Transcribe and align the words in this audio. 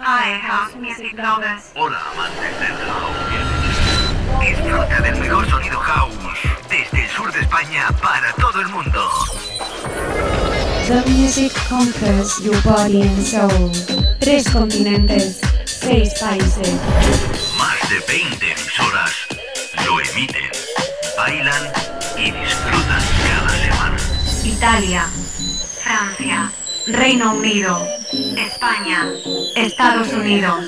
Hi, 0.00 0.38
house 0.38 0.76
music 0.76 1.18
lovers. 1.18 1.72
Hola, 1.74 1.98
amantes 2.12 2.60
del 2.60 2.76
house 2.86 3.18
Disfruta 4.40 5.00
del 5.00 5.16
mejor 5.18 5.50
sonido 5.50 5.80
house 5.80 6.14
desde 6.70 7.04
el 7.04 7.10
sur 7.10 7.32
de 7.32 7.40
España 7.40 7.88
para 8.00 8.32
todo 8.34 8.60
el 8.60 8.68
mundo. 8.68 9.10
The 10.86 11.02
music 11.10 11.52
conquers 11.68 12.38
your 12.44 12.54
body 12.62 13.02
and 13.02 13.26
soul. 13.26 13.72
Tres 14.20 14.48
continentes, 14.48 15.40
seis 15.64 16.14
países. 16.20 16.74
Más 17.58 17.90
de 17.90 17.98
20 18.06 18.52
emisoras 18.52 19.10
lo 19.84 20.00
emiten, 20.00 20.48
bailan 21.16 21.72
y 22.16 22.30
disfrutan 22.30 23.02
cada 23.26 23.50
semana. 23.50 23.96
Italia, 24.44 25.08
Francia, 25.82 26.52
Reino 26.92 27.34
Unido, 27.34 27.86
España, 28.36 29.06
Estados 29.56 30.10
Unidos, 30.12 30.64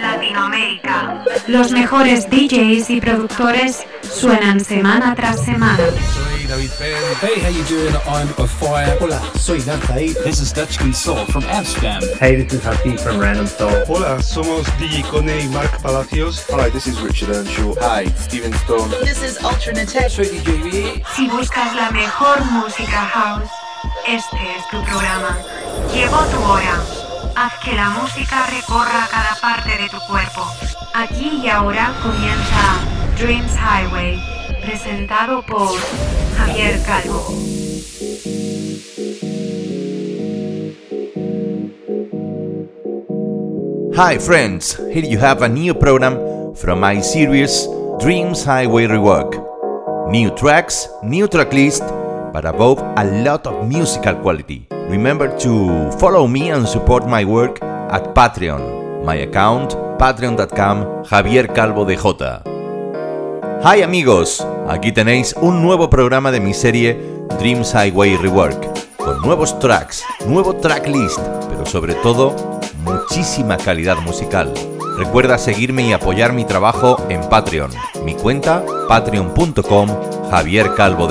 Latinoamérica. 0.00 1.24
Los 1.46 1.70
mejores 1.70 2.28
DJs 2.28 2.90
y 2.90 3.00
productores 3.00 3.84
suenan 4.02 4.62
semana 4.62 5.14
tras 5.14 5.42
semana. 5.42 5.78
Soy 5.78 6.46
David 6.46 6.70
Penn. 6.78 7.02
Hey, 7.22 7.40
how 7.40 7.48
you 7.48 7.64
doing? 7.64 7.94
I'm 8.06 8.28
a 8.38 8.46
fire. 8.46 8.98
Hola, 9.00 9.20
soy 9.38 9.60
Danzaí. 9.62 10.12
This 10.24 10.40
is 10.40 10.52
Dutchkin 10.52 10.92
Soul 10.92 11.24
from 11.26 11.44
Amsterdam. 11.44 12.02
Hey, 12.20 12.36
this 12.36 12.52
is 12.52 12.62
Happy 12.62 12.96
from 12.98 13.18
Random 13.18 13.46
Soul. 13.46 13.72
Hola, 13.88 14.22
somos 14.22 14.66
DJ 14.78 15.02
Cone 15.10 15.40
y 15.40 15.48
Mark 15.48 15.80
Palacios. 15.80 16.44
Hi, 16.50 16.68
this 16.68 16.86
is 16.86 17.00
Richard 17.00 17.30
Earnshaw. 17.30 17.74
Hi, 17.80 18.04
Steven 18.16 18.52
Stone. 18.64 18.90
This 19.04 19.22
is 19.22 19.38
Ultranate. 19.38 20.10
Soy 20.10 20.26
DJ 20.26 20.62
B. 20.64 21.02
Si 21.16 21.28
buscas 21.28 21.74
la 21.74 21.90
mejor 21.90 22.44
música 22.50 23.06
house, 23.06 23.48
este 24.06 24.36
es 24.36 24.68
tu 24.70 24.82
programa. 24.84 25.38
Llegó 25.92 26.16
tu 26.24 26.42
hora. 26.50 26.80
Haz 27.36 27.52
que 27.62 27.74
la 27.74 27.90
música 27.90 28.46
recorra 28.46 29.06
cada 29.10 29.36
parte 29.40 29.82
de 29.82 29.88
tu 29.90 29.98
cuerpo. 30.08 30.46
Aquí 30.94 31.40
y 31.44 31.48
ahora 31.48 31.92
comienza 32.02 32.80
Dreams 33.18 33.52
Highway, 33.56 34.18
presentado 34.62 35.42
por 35.42 35.68
Javier 36.38 36.82
Calvo. 36.84 37.26
Hi 43.94 44.18
friends, 44.18 44.78
here 44.92 45.06
you 45.06 45.18
have 45.18 45.42
a 45.42 45.48
new 45.48 45.74
program 45.74 46.54
from 46.54 46.80
my 46.80 47.02
series 47.02 47.68
Dreams 48.00 48.42
Highway 48.44 48.86
Rework. 48.86 49.36
New 50.10 50.30
tracks, 50.30 50.88
new 51.02 51.28
track 51.28 51.52
list, 51.52 51.82
but 52.32 52.44
above 52.44 52.80
a 52.96 53.04
lot 53.22 53.46
of 53.46 53.68
musical 53.68 54.14
quality. 54.16 54.66
Remember 54.88 55.28
to 55.38 55.90
follow 55.98 56.26
me 56.26 56.50
and 56.50 56.66
support 56.66 57.06
my 57.06 57.24
work 57.24 57.62
at 57.62 58.14
Patreon. 58.14 59.04
My 59.04 59.16
account 59.16 59.76
patreon.com 59.98 61.04
Javier 61.04 61.52
Calvo 61.52 61.84
de 61.84 61.96
J. 61.96 62.42
Hi 63.64 63.82
amigos, 63.82 64.44
aquí 64.68 64.90
tenéis 64.90 65.34
un 65.40 65.62
nuevo 65.62 65.88
programa 65.88 66.32
de 66.32 66.40
mi 66.40 66.52
serie 66.52 66.98
Dreams 67.38 67.72
Highway 67.72 68.16
Rework, 68.16 68.96
con 68.96 69.22
nuevos 69.22 69.56
tracks, 69.60 70.02
nuevo 70.26 70.56
track 70.56 70.88
list, 70.88 71.20
pero 71.48 71.64
sobre 71.64 71.94
todo 71.94 72.34
muchísima 72.78 73.56
calidad 73.56 73.98
musical. 73.98 74.52
Recuerda 74.98 75.38
seguirme 75.38 75.86
y 75.86 75.92
apoyar 75.92 76.32
mi 76.32 76.44
trabajo 76.44 76.96
en 77.08 77.20
Patreon. 77.28 77.70
Mi 78.04 78.14
cuenta 78.14 78.64
patreon.com 78.88 79.88
Javier 80.30 80.74
Calvo 80.74 81.06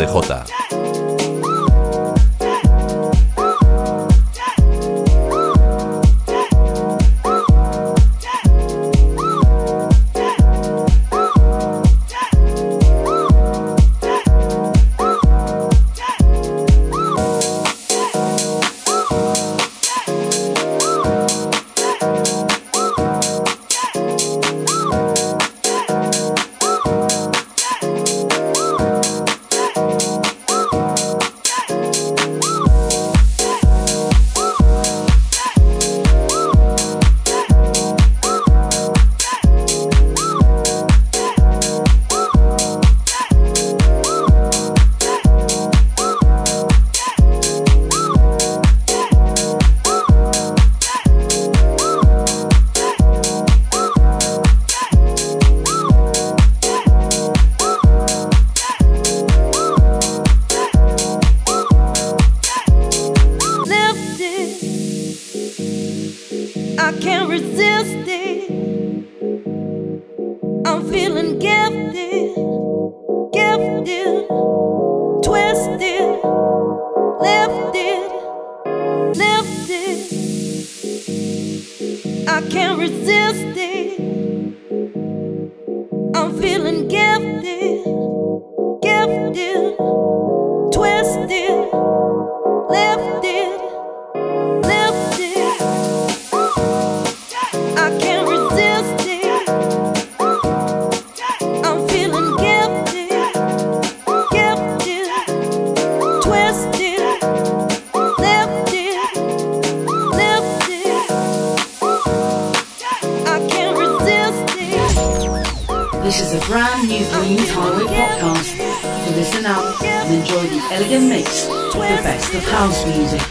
This 116.11 116.33
is 116.33 116.33
a 116.33 116.45
brand 116.45 116.89
new 116.89 117.05
Queen's 117.05 117.49
Highway 117.51 117.85
podcast. 117.85 118.57
So 119.05 119.11
listen 119.15 119.45
up 119.45 119.81
and 119.81 120.13
enjoy 120.13 120.43
the 120.43 120.59
elegant 120.73 121.07
mix 121.07 121.47
of 121.47 121.71
the 121.71 122.01
best 122.03 122.33
of 122.33 122.43
house 122.49 122.85
music. 122.85 123.21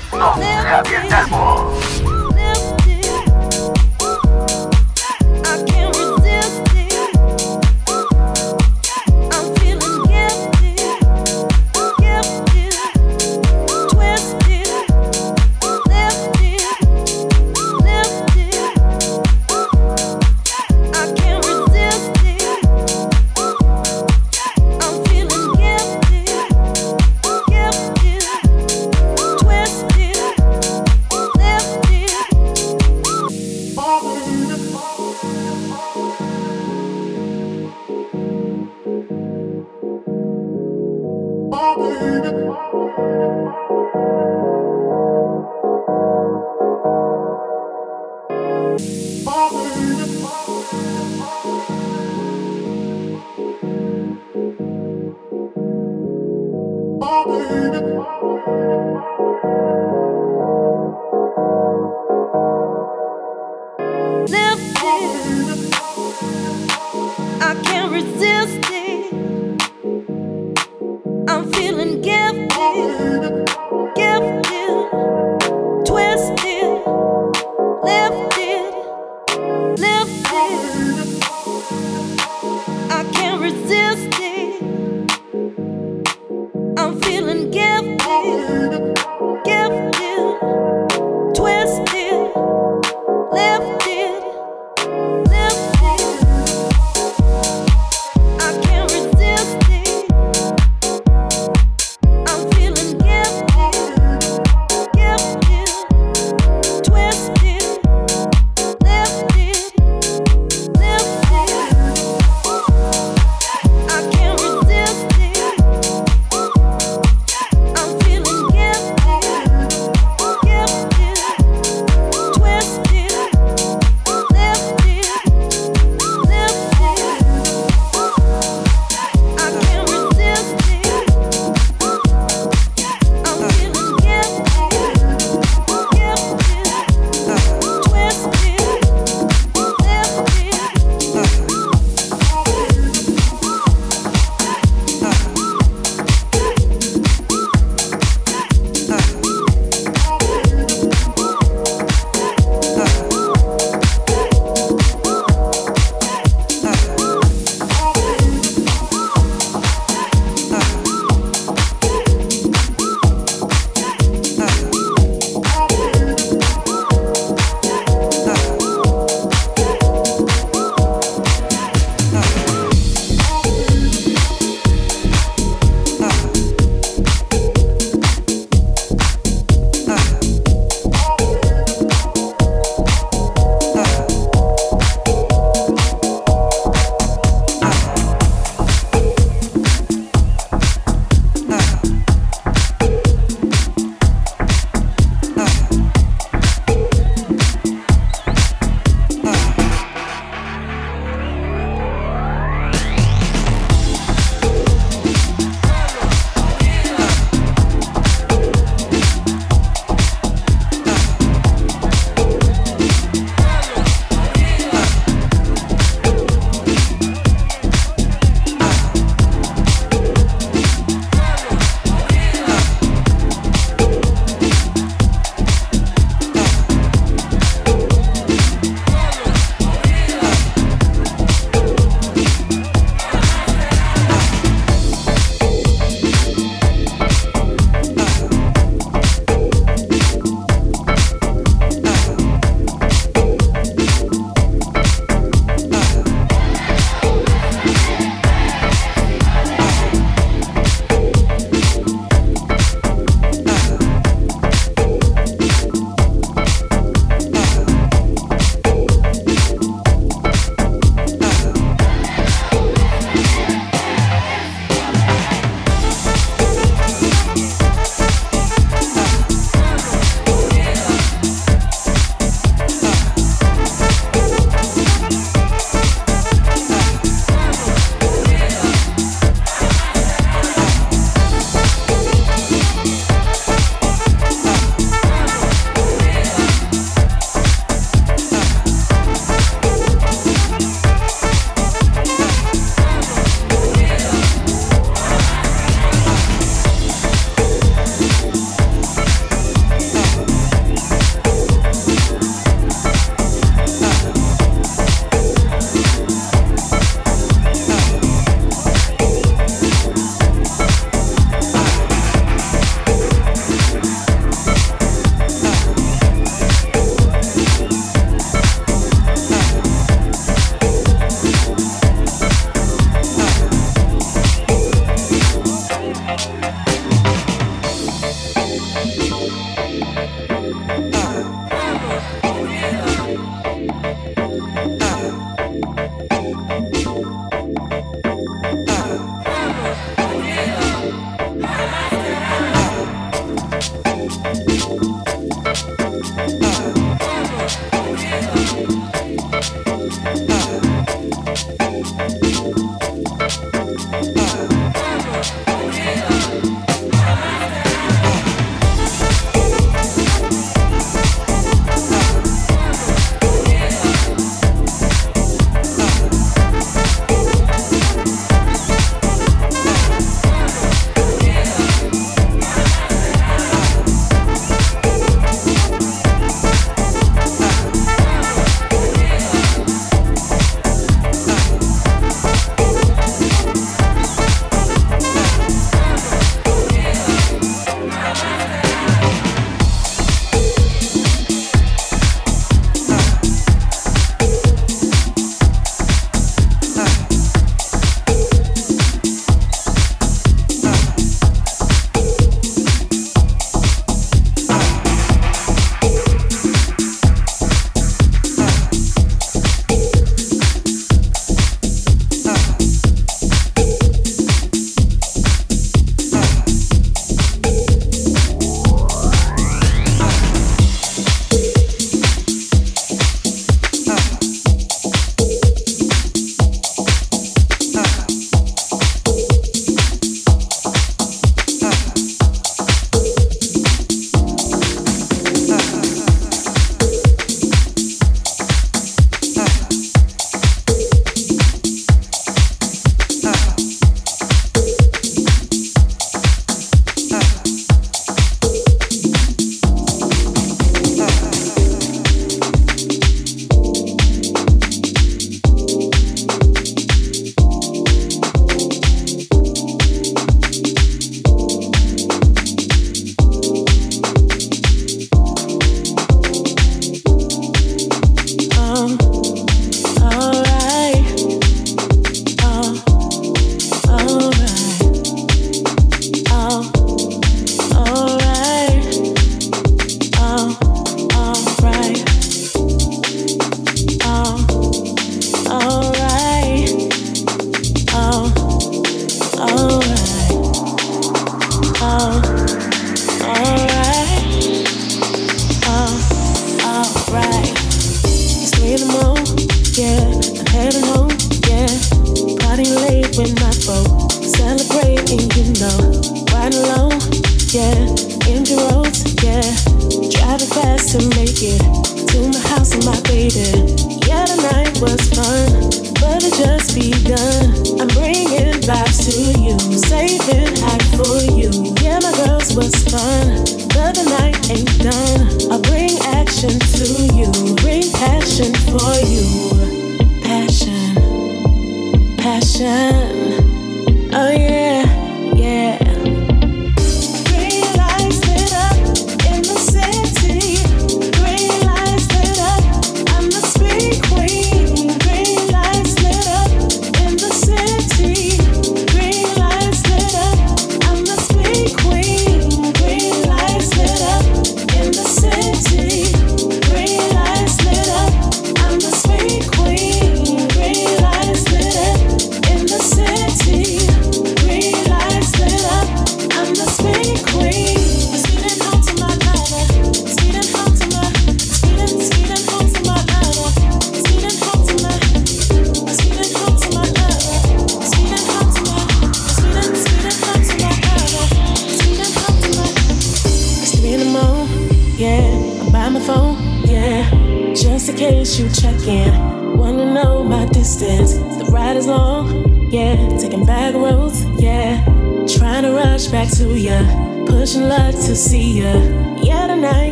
Música 328.73 330.30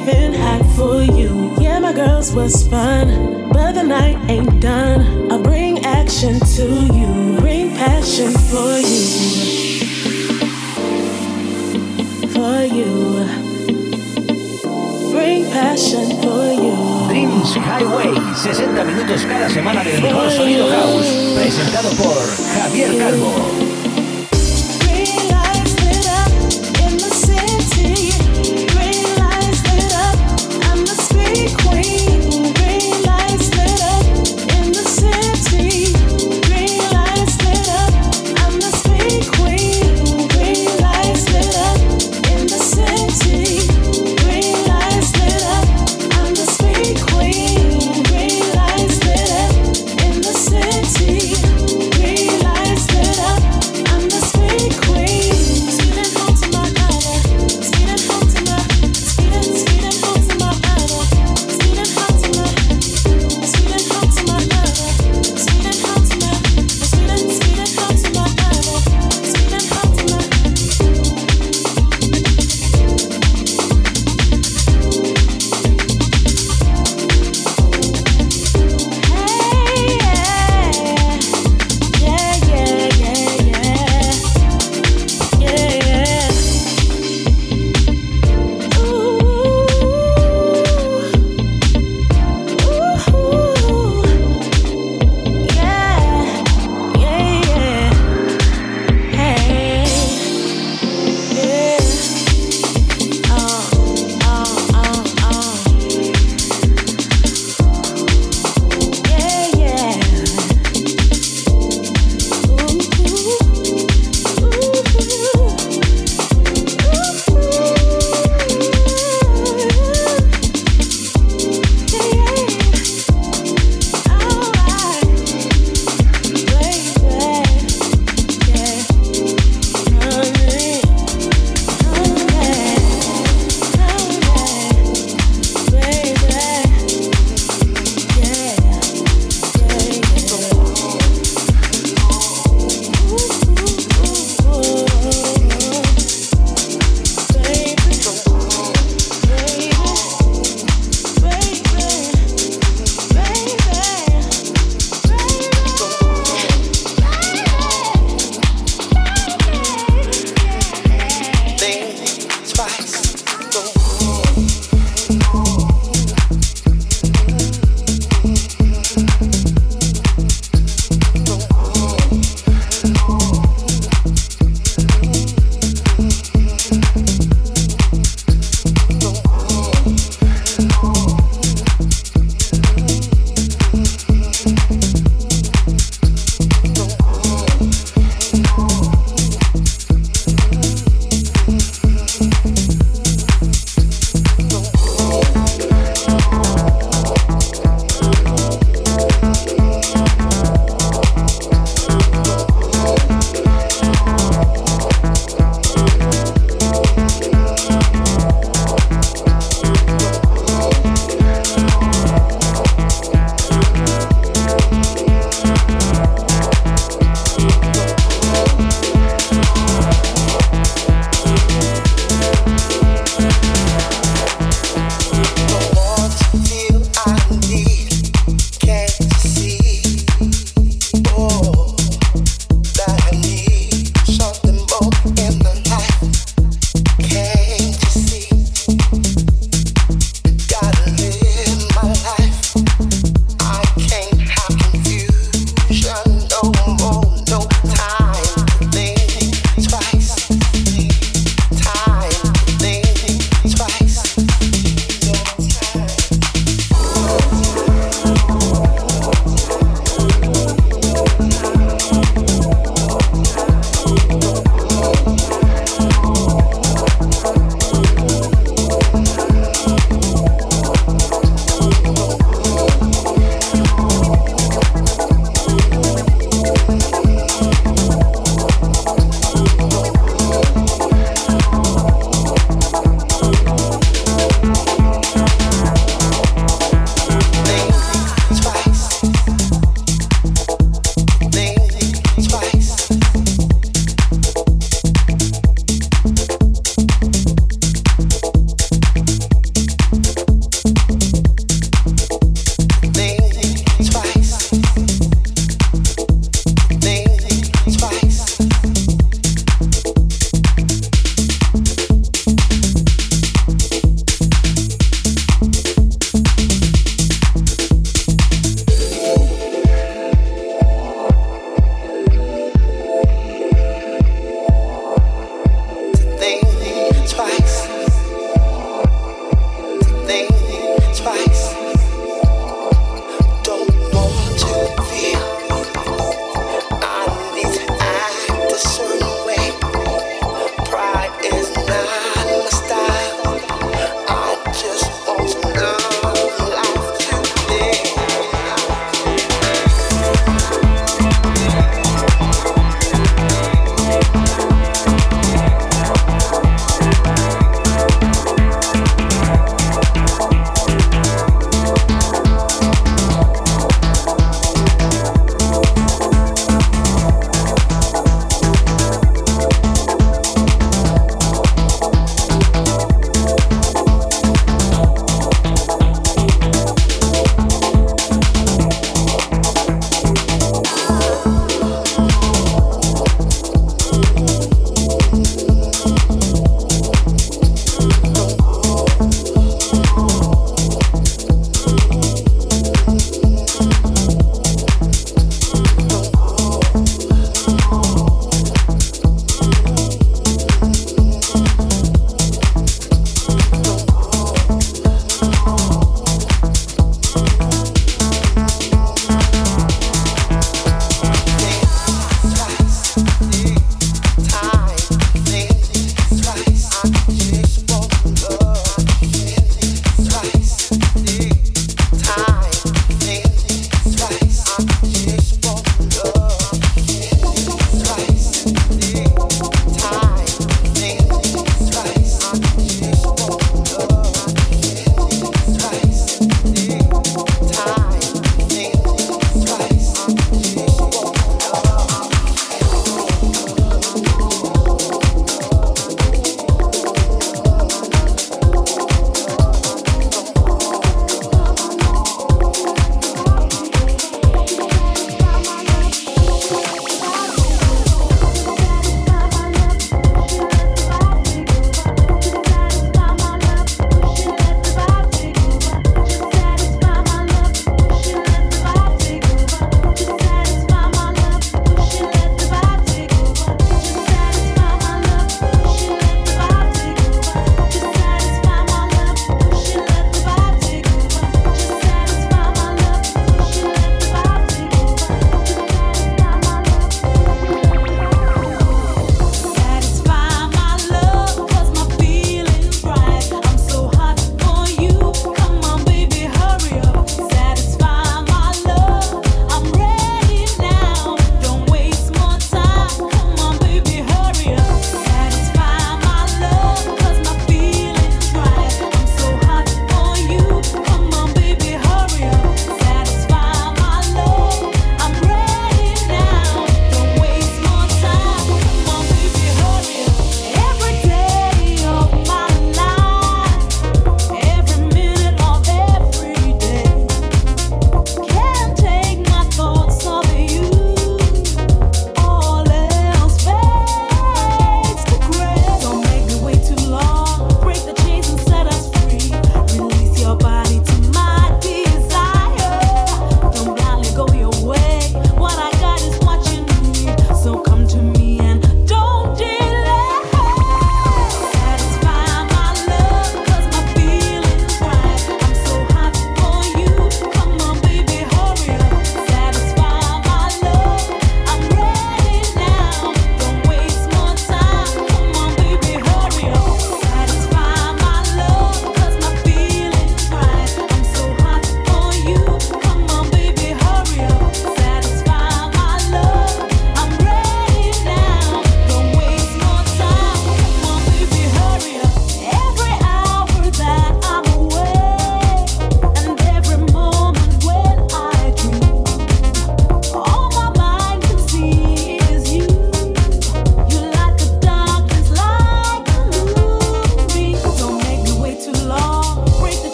even 0.00 0.32
hide 0.32 0.66
for 0.76 1.02
you. 1.02 1.54
Yeah, 1.60 1.78
my 1.78 1.92
girls 1.92 2.32
was 2.32 2.66
fun, 2.66 3.48
but 3.52 3.72
the 3.72 3.82
night 3.82 4.16
ain't 4.30 4.60
done. 4.60 5.30
I 5.30 5.38
bring 5.38 5.84
action 5.84 6.40
to 6.56 6.64
you, 6.98 7.36
bring 7.40 7.70
passion 7.76 8.32
for 8.50 8.78
you. 8.80 9.04
For 12.34 12.58
you. 12.64 13.28
Bring 15.12 15.44
passion 15.50 16.06
for 16.22 16.44
you. 16.64 16.76
Dreams 17.08 17.56
Highway, 17.56 18.14
60 18.36 18.84
minutos 18.84 19.26
cada 19.26 19.50
semana 19.50 19.84
del 19.84 20.00
mejor 20.02 20.30
sonido 20.30 20.70
house, 20.70 21.34
presentado 21.36 21.90
por 21.90 22.16
Javier 22.54 22.96
Calvo. 22.96 23.69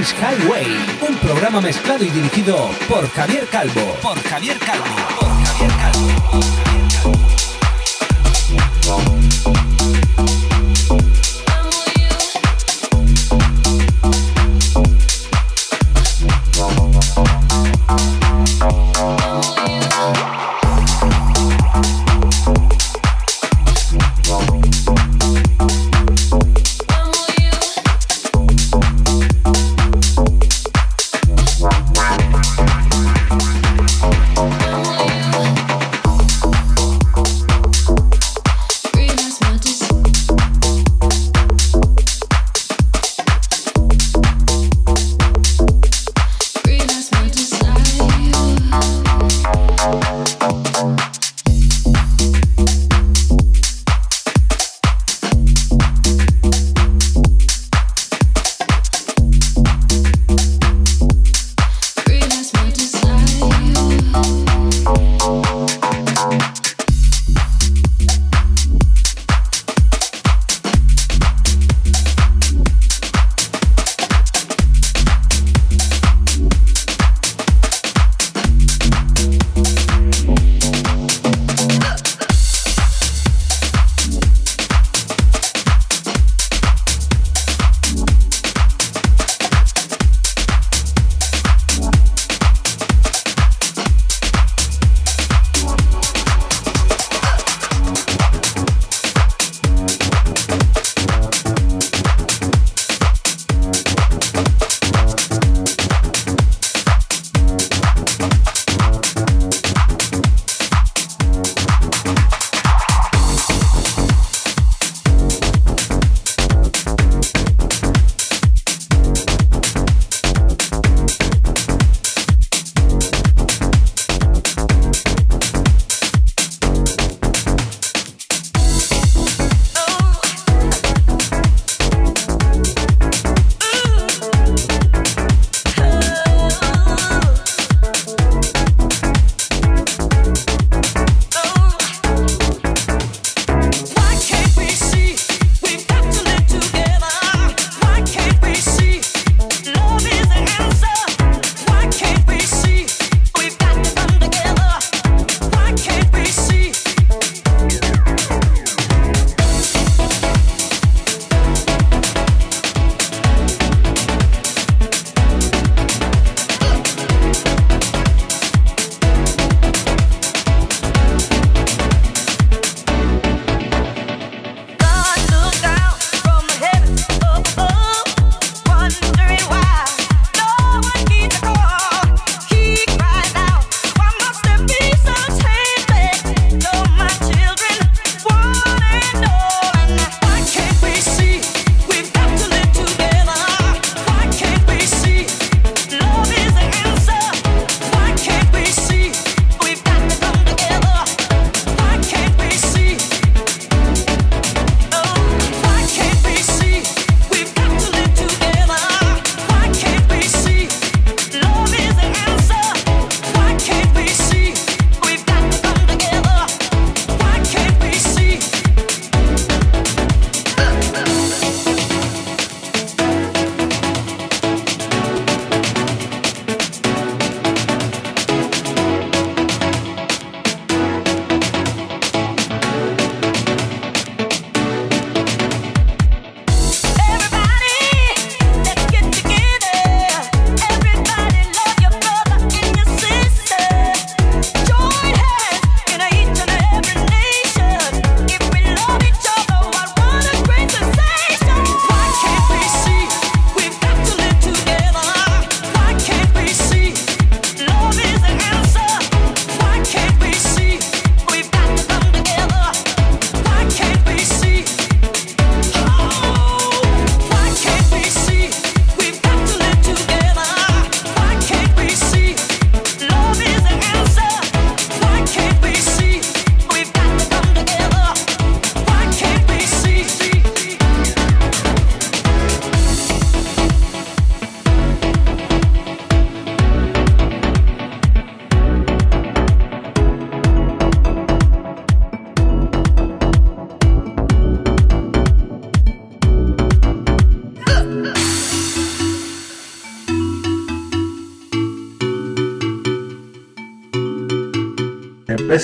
Dreams 0.00 0.12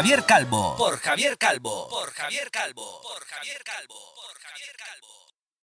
Javier 0.00 0.24
Calvo. 0.24 0.76
Por 0.78 0.98
Javier 0.98 1.36
Calvo. 1.36 1.86
Por 1.90 2.10
Javier 2.14 2.50
Calvo. 2.50 2.79